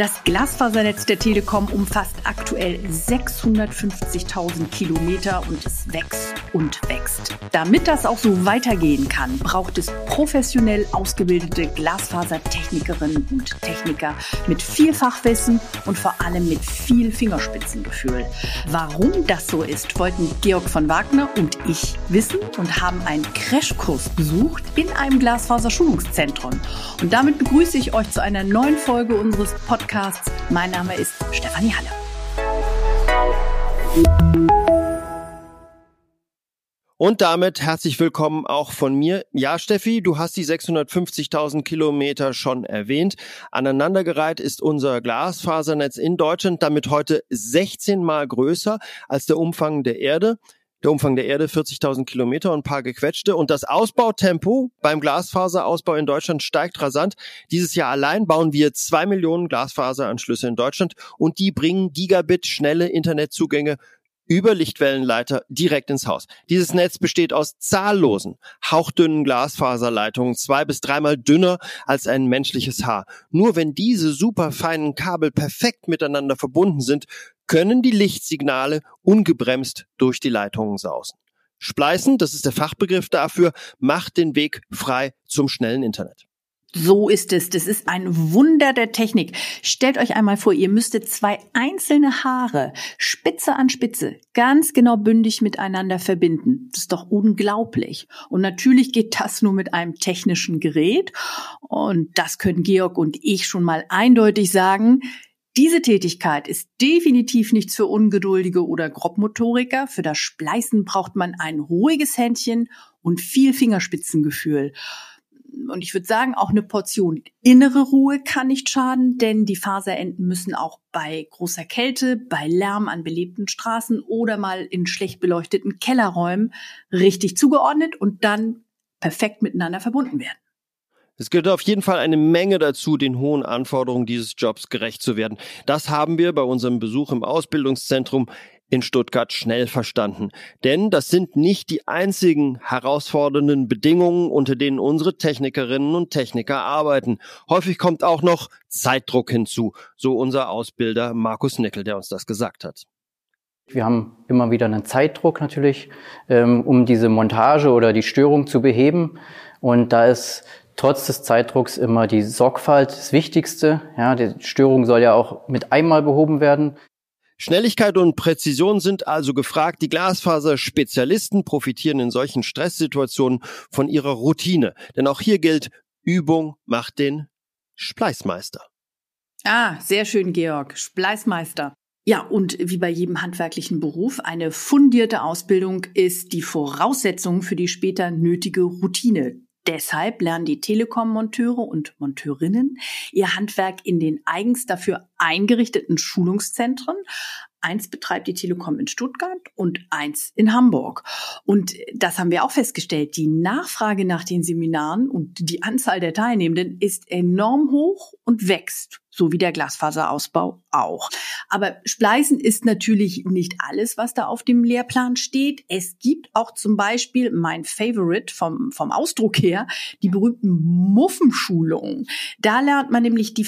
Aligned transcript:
Das 0.00 0.24
Glasfasernetz 0.24 1.04
der 1.04 1.18
Telekom 1.18 1.66
umfasst 1.66 2.16
aktuell 2.24 2.80
650.000 2.86 4.70
Kilometer 4.70 5.42
und 5.46 5.66
es 5.66 5.92
wächst 5.92 6.32
und 6.54 6.80
wächst. 6.88 7.36
Damit 7.52 7.86
das 7.86 8.06
auch 8.06 8.16
so 8.16 8.46
weitergehen 8.46 9.10
kann, 9.10 9.38
braucht 9.38 9.76
es 9.76 9.92
professionell 10.10 10.86
ausgebildete 10.90 11.68
Glasfasertechnikerinnen 11.68 13.28
und 13.30 13.62
Techniker 13.62 14.14
mit 14.48 14.60
viel 14.60 14.92
Fachwissen 14.92 15.60
und 15.86 15.96
vor 15.96 16.14
allem 16.18 16.48
mit 16.48 16.58
viel 16.64 17.12
Fingerspitzengefühl. 17.12 18.26
Warum 18.68 19.24
das 19.28 19.46
so 19.46 19.62
ist, 19.62 19.96
wollten 20.00 20.28
Georg 20.40 20.68
von 20.68 20.88
Wagner 20.88 21.28
und 21.36 21.56
ich 21.66 21.94
wissen 22.08 22.40
und 22.58 22.80
haben 22.82 23.00
einen 23.06 23.22
Crashkurs 23.34 24.08
besucht 24.10 24.64
in 24.74 24.90
einem 24.90 25.20
Glasfaser-Schulungszentrum. 25.20 26.60
Und 27.00 27.12
damit 27.12 27.38
begrüße 27.38 27.78
ich 27.78 27.94
euch 27.94 28.10
zu 28.10 28.20
einer 28.20 28.42
neuen 28.42 28.76
Folge 28.76 29.14
unseres 29.14 29.54
Podcasts. 29.68 30.28
Mein 30.50 30.72
Name 30.72 30.94
ist 30.96 31.12
Stefanie 31.30 31.72
Halle. 31.72 31.88
Und 37.02 37.22
damit 37.22 37.62
herzlich 37.62 37.98
willkommen 37.98 38.46
auch 38.46 38.72
von 38.72 38.94
mir. 38.94 39.24
Ja, 39.32 39.58
Steffi, 39.58 40.02
du 40.02 40.18
hast 40.18 40.36
die 40.36 40.44
650.000 40.44 41.62
Kilometer 41.62 42.34
schon 42.34 42.64
erwähnt. 42.64 43.14
Aneinandergereiht 43.50 44.38
ist 44.38 44.60
unser 44.60 45.00
Glasfasernetz 45.00 45.96
in 45.96 46.18
Deutschland 46.18 46.62
damit 46.62 46.90
heute 46.90 47.24
16 47.30 48.04
mal 48.04 48.28
größer 48.28 48.78
als 49.08 49.24
der 49.24 49.38
Umfang 49.38 49.82
der 49.82 49.98
Erde. 49.98 50.36
Der 50.82 50.90
Umfang 50.90 51.16
der 51.16 51.24
Erde 51.24 51.46
40.000 51.46 52.04
Kilometer 52.04 52.52
und 52.52 52.60
ein 52.60 52.62
paar 52.64 52.82
gequetschte. 52.82 53.34
Und 53.34 53.48
das 53.48 53.64
Ausbautempo 53.64 54.70
beim 54.82 55.00
Glasfaserausbau 55.00 55.94
in 55.94 56.04
Deutschland 56.04 56.42
steigt 56.42 56.82
rasant. 56.82 57.14
Dieses 57.50 57.74
Jahr 57.74 57.90
allein 57.90 58.26
bauen 58.26 58.52
wir 58.52 58.74
zwei 58.74 59.06
Millionen 59.06 59.48
Glasfaseranschlüsse 59.48 60.48
in 60.48 60.56
Deutschland 60.56 60.92
und 61.16 61.38
die 61.38 61.50
bringen 61.50 61.94
Gigabit 61.94 62.46
schnelle 62.46 62.88
Internetzugänge 62.88 63.78
über 64.30 64.54
Lichtwellenleiter 64.54 65.42
direkt 65.48 65.90
ins 65.90 66.06
Haus. 66.06 66.26
Dieses 66.48 66.72
Netz 66.72 66.98
besteht 66.98 67.32
aus 67.32 67.58
zahllosen, 67.58 68.36
hauchdünnen 68.64 69.24
Glasfaserleitungen, 69.24 70.36
zwei 70.36 70.64
bis 70.64 70.80
dreimal 70.80 71.18
dünner 71.18 71.58
als 71.84 72.06
ein 72.06 72.26
menschliches 72.26 72.84
Haar. 72.84 73.06
Nur 73.30 73.56
wenn 73.56 73.74
diese 73.74 74.12
superfeinen 74.12 74.94
Kabel 74.94 75.32
perfekt 75.32 75.88
miteinander 75.88 76.36
verbunden 76.36 76.80
sind, 76.80 77.06
können 77.48 77.82
die 77.82 77.90
Lichtsignale 77.90 78.82
ungebremst 79.02 79.86
durch 79.98 80.20
die 80.20 80.28
Leitungen 80.28 80.78
sausen. 80.78 81.18
Spleißen, 81.58 82.16
das 82.16 82.32
ist 82.32 82.44
der 82.44 82.52
Fachbegriff 82.52 83.08
dafür, 83.08 83.50
macht 83.80 84.16
den 84.16 84.36
Weg 84.36 84.60
frei 84.70 85.12
zum 85.26 85.48
schnellen 85.48 85.82
Internet. 85.82 86.29
So 86.72 87.08
ist 87.08 87.32
es. 87.32 87.50
Das 87.50 87.66
ist 87.66 87.88
ein 87.88 88.06
Wunder 88.32 88.72
der 88.72 88.92
Technik. 88.92 89.36
Stellt 89.62 89.98
euch 89.98 90.14
einmal 90.14 90.36
vor, 90.36 90.52
ihr 90.52 90.68
müsstet 90.68 91.08
zwei 91.08 91.40
einzelne 91.52 92.22
Haare 92.22 92.72
Spitze 92.96 93.56
an 93.56 93.68
Spitze 93.68 94.16
ganz 94.34 94.72
genau 94.72 94.96
bündig 94.96 95.42
miteinander 95.42 95.98
verbinden. 95.98 96.68
Das 96.72 96.82
ist 96.82 96.92
doch 96.92 97.10
unglaublich. 97.10 98.06
Und 98.28 98.40
natürlich 98.40 98.92
geht 98.92 99.18
das 99.18 99.42
nur 99.42 99.52
mit 99.52 99.74
einem 99.74 99.96
technischen 99.96 100.60
Gerät. 100.60 101.12
Und 101.60 102.16
das 102.16 102.38
können 102.38 102.62
Georg 102.62 102.98
und 102.98 103.18
ich 103.20 103.46
schon 103.46 103.64
mal 103.64 103.84
eindeutig 103.88 104.52
sagen. 104.52 105.00
Diese 105.56 105.82
Tätigkeit 105.82 106.46
ist 106.46 106.68
definitiv 106.80 107.52
nichts 107.52 107.74
für 107.74 107.86
Ungeduldige 107.86 108.64
oder 108.64 108.88
Grobmotoriker. 108.88 109.88
Für 109.88 110.02
das 110.02 110.18
Spleißen 110.18 110.84
braucht 110.84 111.16
man 111.16 111.34
ein 111.40 111.58
ruhiges 111.58 112.16
Händchen 112.16 112.68
und 113.02 113.20
viel 113.20 113.52
Fingerspitzengefühl 113.52 114.72
und 115.68 115.82
ich 115.82 115.92
würde 115.92 116.06
sagen, 116.06 116.34
auch 116.34 116.50
eine 116.50 116.62
Portion 116.62 117.22
innere 117.42 117.82
Ruhe 117.82 118.20
kann 118.22 118.46
nicht 118.46 118.70
schaden, 118.70 119.18
denn 119.18 119.44
die 119.44 119.56
Faserenden 119.56 120.26
müssen 120.26 120.54
auch 120.54 120.78
bei 120.92 121.26
großer 121.30 121.64
Kälte, 121.64 122.16
bei 122.16 122.46
Lärm 122.46 122.88
an 122.88 123.04
belebten 123.04 123.48
Straßen 123.48 124.00
oder 124.00 124.36
mal 124.36 124.64
in 124.64 124.86
schlecht 124.86 125.20
beleuchteten 125.20 125.78
Kellerräumen 125.78 126.54
richtig 126.92 127.36
zugeordnet 127.36 127.96
und 127.96 128.24
dann 128.24 128.64
perfekt 129.00 129.42
miteinander 129.42 129.80
verbunden 129.80 130.20
werden. 130.20 130.38
Es 131.20 131.28
gehört 131.28 131.48
auf 131.48 131.60
jeden 131.60 131.82
Fall 131.82 131.98
eine 131.98 132.16
Menge 132.16 132.58
dazu, 132.58 132.96
den 132.96 133.18
hohen 133.18 133.42
Anforderungen 133.42 134.06
dieses 134.06 134.34
Jobs 134.38 134.70
gerecht 134.70 135.02
zu 135.02 135.18
werden. 135.18 135.36
Das 135.66 135.90
haben 135.90 136.16
wir 136.16 136.32
bei 136.32 136.40
unserem 136.40 136.78
Besuch 136.78 137.12
im 137.12 137.24
Ausbildungszentrum 137.24 138.30
in 138.70 138.82
Stuttgart 138.82 139.32
schnell 139.32 139.66
verstanden. 139.66 140.30
Denn 140.64 140.90
das 140.90 141.08
sind 141.08 141.36
nicht 141.36 141.70
die 141.70 141.86
einzigen 141.86 142.58
herausfordernden 142.62 143.68
Bedingungen, 143.68 144.30
unter 144.30 144.56
denen 144.56 144.78
unsere 144.78 145.18
Technikerinnen 145.18 145.94
und 145.94 146.10
Techniker 146.10 146.62
arbeiten. 146.62 147.18
Häufig 147.48 147.78
kommt 147.78 148.02
auch 148.02 148.22
noch 148.22 148.48
Zeitdruck 148.68 149.30
hinzu, 149.30 149.72
so 149.96 150.16
unser 150.16 150.48
Ausbilder 150.48 151.12
Markus 151.12 151.58
Nickel, 151.58 151.84
der 151.84 151.96
uns 151.96 152.08
das 152.08 152.26
gesagt 152.26 152.64
hat. 152.64 152.84
Wir 153.66 153.84
haben 153.84 154.16
immer 154.28 154.50
wieder 154.50 154.66
einen 154.66 154.84
Zeitdruck 154.84 155.40
natürlich, 155.40 155.90
ähm, 156.28 156.62
um 156.62 156.86
diese 156.86 157.08
Montage 157.08 157.70
oder 157.70 157.92
die 157.92 158.02
Störung 158.02 158.46
zu 158.46 158.60
beheben. 158.60 159.18
Und 159.60 159.92
da 159.92 160.06
ist 160.06 160.44
trotz 160.76 161.06
des 161.06 161.22
Zeitdrucks 161.22 161.76
immer 161.76 162.06
die 162.06 162.22
Sorgfalt 162.22 162.90
das 162.90 163.12
Wichtigste. 163.12 163.82
Ja, 163.96 164.14
die 164.14 164.34
Störung 164.38 164.86
soll 164.86 165.02
ja 165.02 165.12
auch 165.12 165.46
mit 165.46 165.72
einmal 165.72 166.02
behoben 166.02 166.40
werden. 166.40 166.76
Schnelligkeit 167.42 167.96
und 167.96 168.16
Präzision 168.16 168.80
sind 168.80 169.08
also 169.08 169.32
gefragt. 169.32 169.80
Die 169.80 169.88
Glasfaser-Spezialisten 169.88 171.42
profitieren 171.42 171.98
in 171.98 172.10
solchen 172.10 172.42
Stresssituationen 172.42 173.40
von 173.70 173.88
ihrer 173.88 174.10
Routine. 174.10 174.74
Denn 174.94 175.06
auch 175.06 175.22
hier 175.22 175.38
gilt, 175.38 175.70
Übung 176.02 176.56
macht 176.66 176.98
den 176.98 177.28
Spleißmeister. 177.76 178.60
Ah, 179.44 179.80
sehr 179.80 180.04
schön, 180.04 180.34
Georg. 180.34 180.76
Spleißmeister. 180.76 181.72
Ja, 182.04 182.20
und 182.20 182.58
wie 182.60 182.76
bei 182.76 182.90
jedem 182.90 183.22
handwerklichen 183.22 183.80
Beruf, 183.80 184.20
eine 184.20 184.50
fundierte 184.50 185.22
Ausbildung 185.22 185.86
ist 185.94 186.34
die 186.34 186.42
Voraussetzung 186.42 187.40
für 187.40 187.56
die 187.56 187.68
später 187.68 188.10
nötige 188.10 188.64
Routine. 188.64 189.40
Deshalb 189.70 190.20
lernen 190.20 190.46
die 190.46 190.60
Telekom-Monteure 190.60 191.60
und 191.60 191.94
Monteurinnen 192.00 192.78
ihr 193.12 193.36
Handwerk 193.36 193.86
in 193.86 194.00
den 194.00 194.20
eigens 194.24 194.66
dafür 194.66 195.08
eingerichteten 195.16 195.96
Schulungszentren. 195.96 196.96
Eins 197.60 197.88
betreibt 197.88 198.26
die 198.28 198.34
Telekom 198.34 198.78
in 198.78 198.86
Stuttgart 198.86 199.40
und 199.54 199.80
eins 199.90 200.32
in 200.34 200.52
Hamburg. 200.52 201.04
Und 201.44 201.74
das 201.94 202.18
haben 202.18 202.30
wir 202.30 202.44
auch 202.44 202.50
festgestellt. 202.50 203.16
Die 203.16 203.26
Nachfrage 203.26 204.04
nach 204.04 204.24
den 204.24 204.42
Seminaren 204.42 205.08
und 205.08 205.36
die 205.40 205.62
Anzahl 205.62 206.00
der 206.00 206.14
Teilnehmenden 206.14 206.78
ist 206.80 207.10
enorm 207.10 207.70
hoch 207.70 208.14
und 208.24 208.48
wächst 208.48 209.00
so 209.10 209.32
wie 209.32 209.38
der 209.38 209.52
Glasfaserausbau 209.52 210.62
auch. 210.70 211.10
Aber 211.48 211.76
Spleißen 211.84 212.38
ist 212.40 212.64
natürlich 212.64 213.24
nicht 213.26 213.54
alles, 213.58 213.98
was 213.98 214.14
da 214.14 214.26
auf 214.26 214.42
dem 214.42 214.64
Lehrplan 214.64 215.16
steht. 215.16 215.64
Es 215.68 215.98
gibt 215.98 216.30
auch 216.32 216.54
zum 216.54 216.76
Beispiel 216.76 217.30
mein 217.30 217.64
Favorite 217.64 218.32
vom, 218.32 218.70
vom 218.72 218.92
Ausdruck 218.92 219.38
her, 219.38 219.66
die 220.02 220.08
berühmten 220.08 220.48
Muffenschulungen. 220.48 222.06
Da 222.38 222.60
lernt 222.60 222.90
man 222.90 223.02
nämlich 223.02 223.34
die 223.34 223.44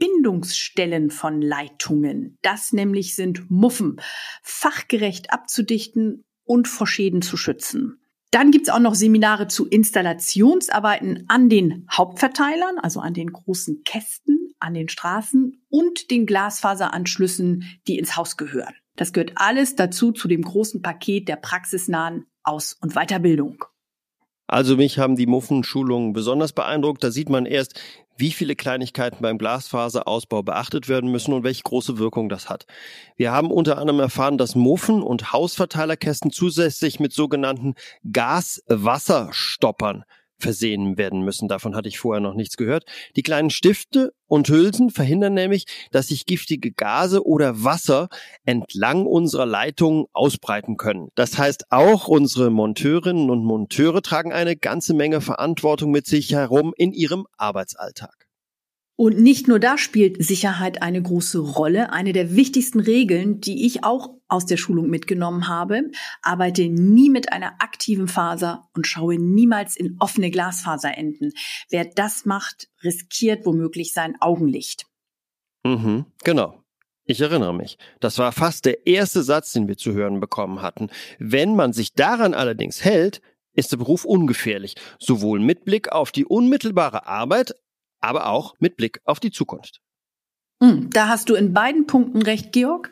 Verbindungsstellen 0.00 1.10
von 1.10 1.42
Leitungen. 1.42 2.38
Das 2.42 2.72
nämlich 2.72 3.14
sind 3.14 3.50
Muffen, 3.50 4.00
fachgerecht 4.42 5.32
abzudichten 5.32 6.24
und 6.44 6.68
vor 6.68 6.86
Schäden 6.86 7.20
zu 7.20 7.36
schützen. 7.36 8.00
Dann 8.30 8.50
gibt's 8.50 8.70
auch 8.70 8.78
noch 8.78 8.94
Seminare 8.94 9.48
zu 9.48 9.66
Installationsarbeiten 9.66 11.24
an 11.28 11.48
den 11.48 11.86
Hauptverteilern, 11.90 12.78
also 12.78 13.00
an 13.00 13.12
den 13.12 13.32
großen 13.32 13.82
Kästen 13.84 14.54
an 14.58 14.74
den 14.74 14.88
Straßen 14.88 15.64
und 15.68 16.10
den 16.10 16.26
Glasfaseranschlüssen, 16.26 17.64
die 17.88 17.98
ins 17.98 18.16
Haus 18.16 18.36
gehören. 18.36 18.74
Das 18.96 19.12
gehört 19.12 19.32
alles 19.36 19.74
dazu 19.74 20.12
zu 20.12 20.28
dem 20.28 20.42
großen 20.42 20.82
Paket 20.82 21.28
der 21.28 21.36
praxisnahen 21.36 22.26
Aus- 22.42 22.76
und 22.80 22.94
Weiterbildung. 22.94 23.64
Also 24.50 24.76
mich 24.76 24.98
haben 24.98 25.14
die 25.14 25.26
Muffenschulungen 25.26 26.12
besonders 26.12 26.52
beeindruckt. 26.52 27.04
Da 27.04 27.12
sieht 27.12 27.28
man 27.28 27.46
erst, 27.46 27.80
wie 28.16 28.32
viele 28.32 28.56
Kleinigkeiten 28.56 29.22
beim 29.22 29.38
Glasfaserausbau 29.38 30.42
beachtet 30.42 30.88
werden 30.88 31.08
müssen 31.08 31.32
und 31.32 31.44
welche 31.44 31.62
große 31.62 31.98
Wirkung 31.98 32.28
das 32.28 32.50
hat. 32.50 32.66
Wir 33.16 33.30
haben 33.30 33.52
unter 33.52 33.78
anderem 33.78 34.00
erfahren, 34.00 34.38
dass 34.38 34.56
Muffen 34.56 35.04
und 35.04 35.32
Hausverteilerkästen 35.32 36.32
zusätzlich 36.32 36.98
mit 36.98 37.12
sogenannten 37.12 37.76
Gaswasserstoppern 38.10 40.02
versehen 40.42 40.98
werden 40.98 41.22
müssen. 41.22 41.48
Davon 41.48 41.76
hatte 41.76 41.88
ich 41.88 41.98
vorher 41.98 42.20
noch 42.20 42.34
nichts 42.34 42.56
gehört. 42.56 42.84
Die 43.16 43.22
kleinen 43.22 43.50
Stifte 43.50 44.12
und 44.26 44.48
Hülsen 44.48 44.90
verhindern 44.90 45.34
nämlich, 45.34 45.66
dass 45.90 46.08
sich 46.08 46.26
giftige 46.26 46.72
Gase 46.72 47.26
oder 47.26 47.64
Wasser 47.64 48.08
entlang 48.44 49.06
unserer 49.06 49.46
Leitungen 49.46 50.06
ausbreiten 50.12 50.76
können. 50.76 51.08
Das 51.14 51.38
heißt, 51.38 51.66
auch 51.70 52.08
unsere 52.08 52.50
Monteurinnen 52.50 53.30
und 53.30 53.44
Monteure 53.44 54.02
tragen 54.02 54.32
eine 54.32 54.56
ganze 54.56 54.94
Menge 54.94 55.20
Verantwortung 55.20 55.90
mit 55.90 56.06
sich 56.06 56.32
herum 56.32 56.72
in 56.76 56.92
ihrem 56.92 57.26
Arbeitsalltag. 57.36 58.29
Und 59.00 59.18
nicht 59.18 59.48
nur 59.48 59.58
da 59.58 59.78
spielt 59.78 60.22
Sicherheit 60.22 60.82
eine 60.82 61.00
große 61.00 61.38
Rolle. 61.38 61.90
Eine 61.90 62.12
der 62.12 62.36
wichtigsten 62.36 62.80
Regeln, 62.80 63.40
die 63.40 63.64
ich 63.64 63.82
auch 63.82 64.10
aus 64.28 64.44
der 64.44 64.58
Schulung 64.58 64.90
mitgenommen 64.90 65.48
habe, 65.48 65.84
arbeite 66.20 66.68
nie 66.68 67.08
mit 67.08 67.32
einer 67.32 67.62
aktiven 67.62 68.08
Faser 68.08 68.68
und 68.74 68.86
schaue 68.86 69.18
niemals 69.18 69.74
in 69.74 69.96
offene 70.00 70.30
Glasfaserenden. 70.30 71.32
Wer 71.70 71.86
das 71.86 72.26
macht, 72.26 72.68
riskiert 72.84 73.46
womöglich 73.46 73.94
sein 73.94 74.20
Augenlicht. 74.20 74.84
Mhm, 75.64 76.04
genau. 76.22 76.62
Ich 77.06 77.22
erinnere 77.22 77.54
mich. 77.54 77.78
Das 78.00 78.18
war 78.18 78.32
fast 78.32 78.66
der 78.66 78.86
erste 78.86 79.22
Satz, 79.22 79.54
den 79.54 79.66
wir 79.66 79.78
zu 79.78 79.94
hören 79.94 80.20
bekommen 80.20 80.60
hatten. 80.60 80.90
Wenn 81.18 81.56
man 81.56 81.72
sich 81.72 81.94
daran 81.94 82.34
allerdings 82.34 82.84
hält, 82.84 83.22
ist 83.54 83.72
der 83.72 83.78
Beruf 83.78 84.04
ungefährlich, 84.04 84.74
sowohl 84.98 85.40
mit 85.40 85.64
Blick 85.64 85.90
auf 85.90 86.12
die 86.12 86.26
unmittelbare 86.26 87.06
Arbeit, 87.06 87.54
aber 88.00 88.26
auch 88.26 88.54
mit 88.58 88.76
Blick 88.76 89.00
auf 89.04 89.20
die 89.20 89.30
Zukunft. 89.30 89.80
Hm, 90.62 90.90
da 90.90 91.08
hast 91.08 91.30
du 91.30 91.34
in 91.34 91.54
beiden 91.54 91.86
Punkten 91.86 92.20
recht, 92.20 92.52
Georg. 92.52 92.90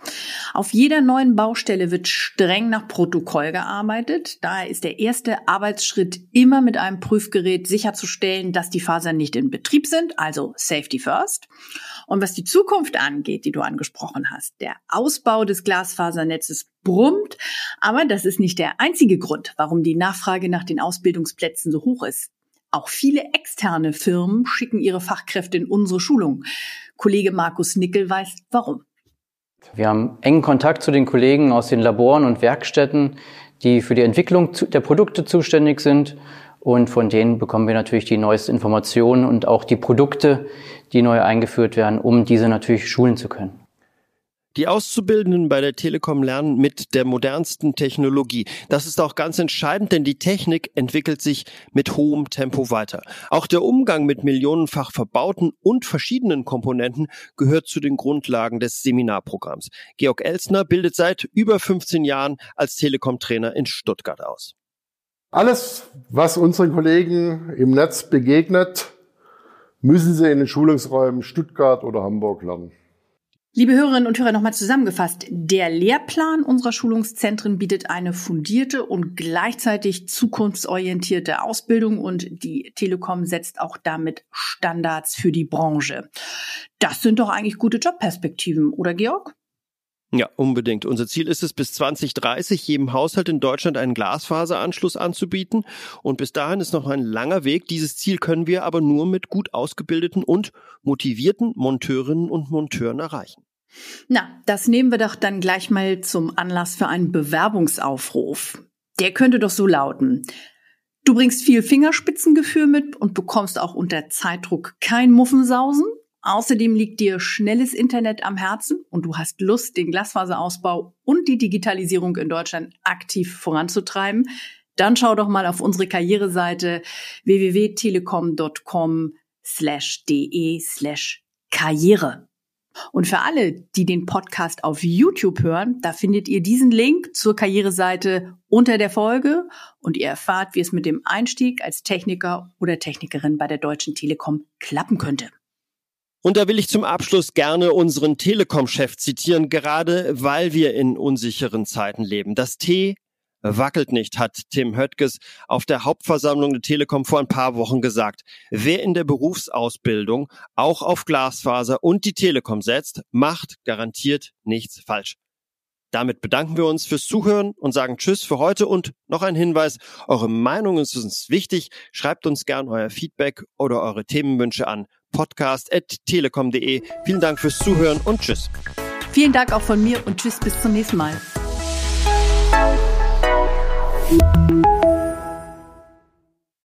Auf 0.55 0.73
jeder 0.73 1.03
neuen 1.03 1.37
Baustelle 1.37 1.91
wird 1.91 2.09
streng 2.09 2.71
nach 2.71 2.89
Protokoll 2.89 3.53
gearbeitet. 3.53 4.43
Daher 4.43 4.71
ist 4.71 4.85
der 4.85 4.99
erste 5.01 5.47
Arbeitsschritt 5.47 6.19
immer 6.33 6.63
mit 6.63 6.79
einem 6.79 6.99
Prüfgerät 6.99 7.67
sicherzustellen, 7.67 8.55
dass 8.55 8.71
die 8.71 8.81
Fasern 8.81 9.19
nicht 9.19 9.37
in 9.37 9.51
Betrieb 9.51 9.87
sind, 9.87 10.19
also 10.19 10.55
Safety 10.57 10.99
First. 10.99 11.49
Und 12.07 12.23
was 12.23 12.33
die 12.33 12.45
Zukunft 12.45 12.99
angeht, 12.99 13.45
die 13.45 13.53
du 13.53 13.61
angesprochen 13.61 14.31
hast, 14.31 14.59
der 14.63 14.77
Ausbau 14.89 15.45
des 15.45 15.63
Glasfasernetzes 15.63 16.71
brummt, 16.85 17.37
aber 17.83 18.07
das 18.07 18.25
ist 18.25 18.41
nicht 18.41 18.59
der 18.59 18.81
einzige 18.81 19.19
Grund, 19.19 19.53
warum 19.59 19.83
die 19.83 19.95
Nachfrage 19.95 20.49
nach 20.49 20.65
den 20.65 20.81
Ausbildungsplätzen 20.81 21.71
so 21.71 21.83
hoch 21.83 22.03
ist. 22.05 22.31
Auch 22.71 22.89
viele 22.89 23.23
externe 23.33 23.93
Firmen 23.93 24.45
schicken 24.47 24.79
ihre 24.79 25.01
Fachkräfte 25.01 25.57
in 25.57 25.67
unsere 25.67 26.01
Schulung. 26.01 26.45
Kollege 26.97 27.33
Markus 27.33 27.77
Nickel 27.77 28.11
weiß 28.11 28.35
warum. 28.51 28.83
Wir 29.75 29.89
haben 29.89 30.19
engen 30.21 30.43
Kontakt 30.43 30.83
zu 30.83 30.91
den 30.91 31.07
Kollegen 31.07 31.51
aus 31.51 31.69
den 31.69 31.81
Laboren 31.81 32.25
und 32.25 32.43
Werkstätten, 32.43 33.17
die 33.63 33.81
für 33.81 33.95
die 33.95 34.03
Entwicklung 34.03 34.53
der 34.53 34.81
Produkte 34.81 35.25
zuständig 35.25 35.81
sind. 35.81 36.17
Und 36.61 36.91
von 36.91 37.09
denen 37.09 37.39
bekommen 37.39 37.67
wir 37.67 37.75
natürlich 37.75 38.05
die 38.05 38.19
neuesten 38.19 38.53
Informationen 38.53 39.25
und 39.25 39.49
auch 39.49 39.65
die 39.65 39.77
Produkte, 39.77 40.47
die 40.93 41.03
neu 41.03 41.23
eingeführt 41.23 41.77
werden, 41.77 41.99
um 41.99 42.25
diese 42.25 42.49
natürlich 42.49 42.89
schulen 42.89 43.17
zu 43.17 43.29
können. 43.29 43.61
Die 44.59 44.67
Auszubildenden 44.67 45.49
bei 45.49 45.61
der 45.61 45.75
Telekom 45.75 46.25
lernen 46.25 46.57
mit 46.57 46.93
der 46.93 47.05
modernsten 47.05 47.77
Technologie. 47.77 48.45
Das 48.69 48.89
ist 48.89 49.01
auch 49.01 49.15
ganz 49.15 49.39
entscheidend, 49.39 49.93
denn 49.93 50.03
die 50.03 50.19
Technik 50.19 50.73
entwickelt 50.75 51.23
sich 51.23 51.45
mit 51.71 51.97
hohem 51.97 52.29
Tempo 52.29 52.69
weiter. 52.69 53.03
Auch 53.31 53.47
der 53.47 53.63
Umgang 53.63 54.05
mit 54.05 54.25
millionenfach 54.25 54.91
verbauten 54.91 55.53
und 55.61 55.85
verschiedenen 55.85 56.45
Komponenten 56.45 57.07
gehört 57.37 57.69
zu 57.69 57.79
den 57.79 57.97
Grundlagen 57.97 58.59
des 58.59 58.83
Seminarprogramms. 58.83 59.69
Georg 59.97 60.25
Elsner 60.25 60.65
bildet 60.65 60.97
seit 60.97 61.23
über 61.33 61.61
15 61.61 62.03
Jahren 62.03 62.35
als 62.57 62.75
Telekom-Trainer 62.75 63.55
in 63.55 63.65
Stuttgart 63.65 64.21
aus. 64.21 64.55
Alles, 65.31 65.85
was 66.11 66.37
unseren 66.37 66.73
Kollegen 66.73 67.55
im 67.57 67.71
Netz 67.71 68.11
begegnet, 68.11 68.93
müssen 69.81 70.15
sie 70.15 70.29
in 70.33 70.39
den 70.39 70.49
Schulungsräumen 70.49 71.23
Stuttgart 71.23 71.85
oder 71.85 72.03
Hamburg 72.03 72.43
lernen. 72.43 72.73
Liebe 73.59 73.73
Hörerinnen 73.73 74.07
und 74.07 74.17
Hörer, 74.17 74.31
nochmal 74.31 74.55
zusammengefasst. 74.55 75.27
Der 75.31 75.69
Lehrplan 75.69 76.45
unserer 76.45 76.71
Schulungszentren 76.71 77.59
bietet 77.59 77.91
eine 77.91 78.13
fundierte 78.13 78.87
und 78.87 79.17
gleichzeitig 79.17 80.09
zukunftsorientierte 80.09 81.43
Ausbildung 81.43 81.99
und 81.99 82.45
die 82.45 82.71
Telekom 82.77 83.27
setzt 83.27 83.61
auch 83.61 83.77
damit 83.77 84.25
Standards 84.31 85.17
für 85.17 85.33
die 85.33 85.45
Branche. 85.45 86.09
Das 86.79 87.03
sind 87.03 87.19
doch 87.19 87.31
eigentlich 87.31 87.59
gute 87.59 87.79
Jobperspektiven, 87.79 88.71
oder 88.71 88.95
Georg? 88.95 89.35
Ja, 90.13 90.31
unbedingt. 90.37 90.87
Unser 90.87 91.09
Ziel 91.09 91.27
ist 91.27 91.43
es, 91.43 91.53
bis 91.53 91.73
2030 91.73 92.65
jedem 92.69 92.93
Haushalt 92.93 93.29
in 93.29 93.41
Deutschland 93.41 93.77
einen 93.77 93.93
Glasfaseranschluss 93.93 94.97
anzubieten. 94.97 95.65
Und 96.05 96.17
bis 96.17 96.33
dahin 96.33 96.61
ist 96.61 96.73
noch 96.73 96.87
ein 96.87 97.03
langer 97.03 97.43
Weg. 97.43 97.67
Dieses 97.67 97.97
Ziel 97.97 98.19
können 98.19 98.47
wir 98.47 98.63
aber 98.63 98.81
nur 98.81 99.05
mit 99.05 99.29
gut 99.29 99.53
ausgebildeten 99.53 100.23
und 100.23 100.53
motivierten 100.83 101.53
Monteurinnen 101.57 102.31
und 102.31 102.53
Monteuren 102.53 103.01
erreichen. 103.01 103.48
Na, 104.09 104.43
das 104.47 104.69
nehmen 104.69 104.91
wir 104.91 104.99
doch 104.99 105.15
dann 105.15 105.41
gleich 105.41 105.71
mal 105.71 106.01
zum 106.01 106.37
Anlass 106.37 106.77
für 106.77 106.89
einen 106.89 107.13
Bewerbungsaufruf. 107.13 108.63
Der 108.99 109.13
könnte 109.13 109.39
doch 109.39 109.51
so 109.51 109.67
lauten. 109.67 110.27
Du 111.05 111.15
bringst 111.15 111.43
viel 111.43 111.63
Fingerspitzengefühl 111.63 112.67
mit 112.67 112.97
und 112.97 113.15
bekommst 113.15 113.59
auch 113.59 113.75
unter 113.75 114.09
Zeitdruck 114.11 114.75
kein 114.81 115.11
Muffensausen. 115.11 115.85
Außerdem 116.21 116.75
liegt 116.75 117.01
dir 117.01 117.21
schnelles 117.21 117.73
Internet 117.73 118.25
am 118.25 118.37
Herzen 118.37 118.85
und 118.91 119.07
du 119.07 119.17
hast 119.17 119.41
Lust, 119.41 119.77
den 119.77 119.91
Glasfaserausbau 119.91 120.95
und 121.05 121.29
die 121.29 121.39
Digitalisierung 121.39 122.17
in 122.17 122.29
Deutschland 122.29 122.75
aktiv 122.83 123.35
voranzutreiben. 123.37 124.29
Dann 124.77 124.97
schau 124.97 125.15
doch 125.15 125.29
mal 125.29 125.47
auf 125.47 125.61
unsere 125.61 125.87
Karriereseite 125.87 126.83
www.telekom.com 127.25 129.15
Und 132.93 133.07
für 133.07 133.21
alle, 133.21 133.53
die 133.53 133.85
den 133.85 134.07
Podcast 134.07 134.65
auf 134.65 134.83
YouTube 134.83 135.43
hören, 135.43 135.81
da 135.83 135.93
findet 135.93 136.29
ihr 136.29 136.43
diesen 136.43 136.71
Link 136.71 137.15
zur 137.15 137.37
Karriereseite 137.37 138.37
unter 138.49 138.79
der 138.79 138.91
Folge 138.91 139.49
und 139.81 139.97
ihr 139.97 140.09
erfahrt, 140.09 140.55
wie 140.55 140.61
es 140.61 140.73
mit 140.73 140.87
dem 140.87 141.03
Einstieg 141.05 141.63
als 141.63 141.83
Techniker 141.83 142.51
oder 142.59 142.79
Technikerin 142.79 143.39
bei 143.39 143.47
der 143.47 143.59
Deutschen 143.59 143.95
Telekom 143.95 144.45
klappen 144.59 144.99
könnte. 144.99 145.29
Und 146.23 146.37
da 146.37 146.49
will 146.49 146.59
ich 146.59 146.69
zum 146.69 146.85
Abschluss 146.85 147.33
gerne 147.33 147.73
unseren 147.73 148.19
Telekom-Chef 148.19 148.97
zitieren, 148.97 149.49
gerade 149.49 150.23
weil 150.23 150.53
wir 150.53 150.75
in 150.75 150.99
unsicheren 150.99 151.65
Zeiten 151.65 152.03
leben. 152.03 152.35
Das 152.35 152.59
T 152.59 152.97
wackelt 153.43 153.93
nicht, 153.93 154.19
hat 154.19 154.43
Tim 154.51 154.77
Höttges 154.77 155.19
auf 155.47 155.65
der 155.65 155.85
Hauptversammlung 155.85 156.53
der 156.53 156.63
Telekom 156.63 157.05
vor 157.05 157.21
ein 157.21 157.29
paar 157.29 157.55
Wochen 157.55 157.81
gesagt. 157.81 158.23
Wer 158.51 158.83
in 158.83 158.95
der 158.95 159.05
Berufsausbildung 159.05 160.29
auch 160.55 160.83
auf 160.83 161.05
Glasfaser 161.05 161.83
und 161.83 162.05
die 162.05 162.15
Telekom 162.15 162.63
setzt, 162.63 163.03
macht 163.11 163.57
garantiert 163.65 164.31
nichts 164.45 164.81
falsch. 164.87 165.17
Damit 165.91 166.21
bedanken 166.21 166.57
wir 166.57 166.67
uns 166.67 166.85
fürs 166.85 167.07
Zuhören 167.07 167.53
und 167.57 167.73
sagen 167.73 167.97
Tschüss 167.97 168.23
für 168.23 168.39
heute 168.39 168.67
und 168.67 168.93
noch 169.07 169.23
ein 169.23 169.35
Hinweis, 169.35 169.79
eure 170.07 170.29
Meinung 170.29 170.79
ist 170.79 170.95
uns 170.97 171.31
wichtig. 171.31 171.71
Schreibt 171.93 172.27
uns 172.27 172.45
gern 172.45 172.69
euer 172.69 172.91
Feedback 172.91 173.45
oder 173.57 173.81
eure 173.81 174.05
Themenwünsche 174.05 174.69
an 174.69 174.87
podcast.telekom.de. 175.13 176.83
Vielen 177.07 177.21
Dank 177.21 177.41
fürs 177.41 177.59
Zuhören 177.59 178.01
und 178.05 178.21
Tschüss. 178.21 178.51
Vielen 179.13 179.33
Dank 179.33 179.53
auch 179.53 179.63
von 179.63 179.83
mir 179.83 180.07
und 180.07 180.21
Tschüss 180.21 180.39
bis 180.39 180.61
zum 180.61 180.75
nächsten 180.75 180.99
Mal. 180.99 181.19
you 184.11 184.68